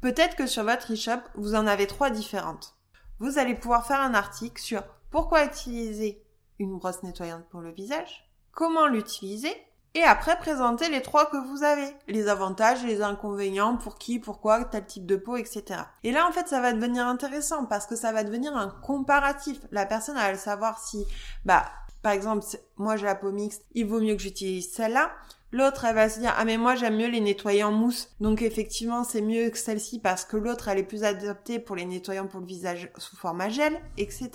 Peut-être 0.00 0.36
que 0.36 0.46
sur 0.46 0.64
votre 0.64 0.92
e-shop, 0.92 1.20
vous 1.34 1.54
en 1.54 1.66
avez 1.66 1.86
trois 1.86 2.10
différentes. 2.10 2.76
Vous 3.18 3.38
allez 3.38 3.54
pouvoir 3.54 3.86
faire 3.86 4.00
un 4.00 4.14
article 4.14 4.60
sur 4.60 4.82
pourquoi 5.10 5.46
utiliser 5.46 6.22
une 6.58 6.76
brosse 6.76 7.02
nettoyante 7.02 7.46
pour 7.48 7.60
le 7.60 7.72
visage, 7.72 8.30
comment 8.52 8.86
l'utiliser, 8.86 9.54
et 9.96 10.02
après 10.02 10.36
présenter 10.36 10.90
les 10.90 11.00
trois 11.00 11.24
que 11.24 11.38
vous 11.38 11.62
avez, 11.62 11.88
les 12.06 12.28
avantages 12.28 12.84
les 12.84 13.00
inconvénients, 13.00 13.78
pour 13.78 13.96
qui, 13.96 14.18
pourquoi, 14.18 14.62
tel 14.66 14.84
type 14.84 15.06
de 15.06 15.16
peau, 15.16 15.38
etc. 15.38 15.64
Et 16.04 16.12
là, 16.12 16.28
en 16.28 16.32
fait, 16.32 16.46
ça 16.48 16.60
va 16.60 16.74
devenir 16.74 17.06
intéressant 17.06 17.64
parce 17.64 17.86
que 17.86 17.96
ça 17.96 18.12
va 18.12 18.22
devenir 18.22 18.54
un 18.54 18.68
comparatif. 18.82 19.58
La 19.70 19.86
personne, 19.86 20.18
elle 20.18 20.34
va 20.34 20.38
savoir 20.38 20.78
si, 20.78 21.06
bah, 21.46 21.64
par 22.02 22.12
exemple, 22.12 22.44
moi 22.76 22.96
j'ai 22.96 23.06
la 23.06 23.14
peau 23.14 23.32
mixte, 23.32 23.64
il 23.72 23.86
vaut 23.86 24.00
mieux 24.00 24.14
que 24.16 24.22
j'utilise 24.22 24.70
celle-là. 24.70 25.12
L'autre, 25.50 25.86
elle 25.86 25.94
va 25.94 26.10
se 26.10 26.20
dire, 26.20 26.34
ah 26.36 26.44
mais 26.44 26.58
moi 26.58 26.74
j'aime 26.74 26.96
mieux 26.96 27.08
les 27.08 27.20
nettoyer 27.20 27.64
en 27.64 27.72
mousse. 27.72 28.10
Donc 28.20 28.42
effectivement, 28.42 29.02
c'est 29.02 29.22
mieux 29.22 29.48
que 29.48 29.56
celle-ci 29.56 29.98
parce 30.00 30.26
que 30.26 30.36
l'autre, 30.36 30.68
elle 30.68 30.78
est 30.78 30.82
plus 30.82 31.04
adaptée 31.04 31.58
pour 31.58 31.74
les 31.74 31.86
nettoyants 31.86 32.26
pour 32.26 32.40
le 32.40 32.46
visage 32.46 32.90
sous 32.98 33.16
format 33.16 33.48
gel, 33.48 33.80
etc. 33.96 34.30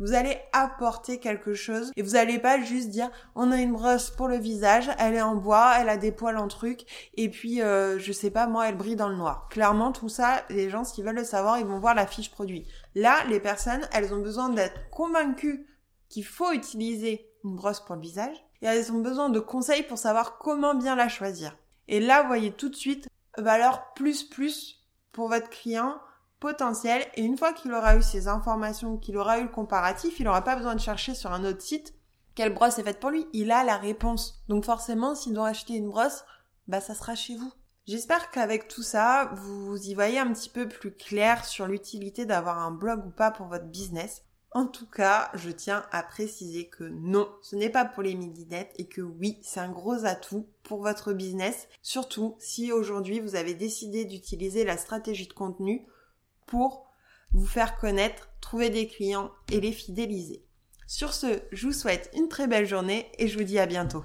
Vous 0.00 0.14
allez 0.14 0.38
apporter 0.52 1.18
quelque 1.18 1.54
chose 1.54 1.92
et 1.96 2.02
vous 2.02 2.16
allez 2.16 2.38
pas 2.38 2.60
juste 2.60 2.90
dire 2.90 3.10
on 3.34 3.52
a 3.52 3.58
une 3.58 3.72
brosse 3.72 4.10
pour 4.10 4.28
le 4.28 4.36
visage, 4.36 4.90
elle 4.98 5.14
est 5.14 5.22
en 5.22 5.36
bois, 5.36 5.74
elle 5.78 5.88
a 5.88 5.96
des 5.96 6.12
poils 6.12 6.38
en 6.38 6.48
truc 6.48 7.10
et 7.14 7.28
puis 7.28 7.62
euh, 7.62 7.98
je 7.98 8.12
sais 8.12 8.30
pas 8.30 8.46
moi 8.46 8.68
elle 8.68 8.76
brille 8.76 8.96
dans 8.96 9.08
le 9.08 9.16
noir. 9.16 9.48
Clairement 9.50 9.92
tout 9.92 10.08
ça, 10.08 10.44
les 10.48 10.70
gens 10.70 10.84
s'ils 10.84 11.04
veulent 11.04 11.16
le 11.16 11.24
savoir, 11.24 11.58
ils 11.58 11.66
vont 11.66 11.78
voir 11.78 11.94
la 11.94 12.06
fiche 12.06 12.30
produit. 12.30 12.66
Là, 12.94 13.24
les 13.28 13.40
personnes, 13.40 13.88
elles 13.92 14.12
ont 14.12 14.20
besoin 14.20 14.48
d'être 14.48 14.90
convaincues 14.90 15.66
qu'il 16.08 16.24
faut 16.24 16.52
utiliser 16.52 17.30
une 17.44 17.56
brosse 17.56 17.80
pour 17.80 17.94
le 17.94 18.02
visage 18.02 18.36
et 18.60 18.66
elles 18.66 18.92
ont 18.92 19.00
besoin 19.00 19.28
de 19.28 19.40
conseils 19.40 19.82
pour 19.82 19.98
savoir 19.98 20.38
comment 20.38 20.74
bien 20.74 20.94
la 20.94 21.08
choisir. 21.08 21.56
Et 21.88 22.00
là, 22.00 22.22
vous 22.22 22.28
voyez 22.28 22.52
tout 22.52 22.68
de 22.68 22.76
suite 22.76 23.08
valeur 23.36 23.92
plus 23.94 24.24
plus 24.24 24.84
pour 25.12 25.28
votre 25.28 25.48
client 25.48 25.98
potentiel 26.42 27.06
et 27.14 27.22
une 27.22 27.38
fois 27.38 27.52
qu'il 27.52 27.72
aura 27.72 27.96
eu 27.96 28.02
ces 28.02 28.26
informations, 28.26 28.98
qu'il 28.98 29.16
aura 29.16 29.38
eu 29.38 29.44
le 29.44 29.48
comparatif, 29.48 30.18
il 30.18 30.24
n'aura 30.24 30.42
pas 30.42 30.56
besoin 30.56 30.74
de 30.74 30.80
chercher 30.80 31.14
sur 31.14 31.32
un 31.32 31.44
autre 31.44 31.62
site 31.62 31.94
quelle 32.34 32.52
brosse 32.52 32.78
est 32.78 32.82
faite 32.82 32.98
pour 32.98 33.10
lui. 33.10 33.26
Il 33.32 33.52
a 33.52 33.62
la 33.62 33.76
réponse. 33.76 34.42
Donc 34.48 34.64
forcément, 34.64 35.14
s'il 35.14 35.34
doit 35.34 35.48
acheter 35.48 35.74
une 35.74 35.88
brosse, 35.88 36.24
bah 36.66 36.80
ça 36.80 36.94
sera 36.94 37.14
chez 37.14 37.36
vous. 37.36 37.52
J'espère 37.86 38.30
qu'avec 38.30 38.68
tout 38.68 38.82
ça, 38.82 39.30
vous 39.34 39.76
y 39.76 39.94
voyez 39.94 40.18
un 40.18 40.32
petit 40.32 40.48
peu 40.48 40.68
plus 40.68 40.92
clair 40.94 41.44
sur 41.44 41.66
l'utilité 41.66 42.26
d'avoir 42.26 42.58
un 42.58 42.70
blog 42.72 43.06
ou 43.06 43.10
pas 43.10 43.30
pour 43.30 43.46
votre 43.46 43.66
business. 43.66 44.24
En 44.52 44.66
tout 44.66 44.86
cas, 44.86 45.30
je 45.34 45.50
tiens 45.50 45.84
à 45.92 46.02
préciser 46.02 46.68
que 46.68 46.84
non, 46.84 47.28
ce 47.40 47.56
n'est 47.56 47.70
pas 47.70 47.84
pour 47.84 48.02
les 48.02 48.14
midinettes 48.14 48.74
et 48.76 48.86
que 48.86 49.00
oui, 49.00 49.38
c'est 49.42 49.60
un 49.60 49.70
gros 49.70 50.04
atout 50.04 50.46
pour 50.62 50.82
votre 50.82 51.14
business, 51.14 51.68
surtout 51.80 52.36
si 52.38 52.70
aujourd'hui 52.70 53.20
vous 53.20 53.34
avez 53.34 53.54
décidé 53.54 54.04
d'utiliser 54.04 54.64
la 54.64 54.76
stratégie 54.76 55.26
de 55.26 55.32
contenu 55.32 55.86
pour 56.46 56.86
vous 57.32 57.46
faire 57.46 57.76
connaître, 57.76 58.30
trouver 58.40 58.70
des 58.70 58.86
clients 58.86 59.30
et 59.50 59.60
les 59.60 59.72
fidéliser. 59.72 60.44
Sur 60.86 61.14
ce, 61.14 61.40
je 61.52 61.66
vous 61.66 61.72
souhaite 61.72 62.10
une 62.14 62.28
très 62.28 62.46
belle 62.46 62.66
journée 62.66 63.10
et 63.18 63.28
je 63.28 63.38
vous 63.38 63.44
dis 63.44 63.58
à 63.58 63.66
bientôt. 63.66 64.00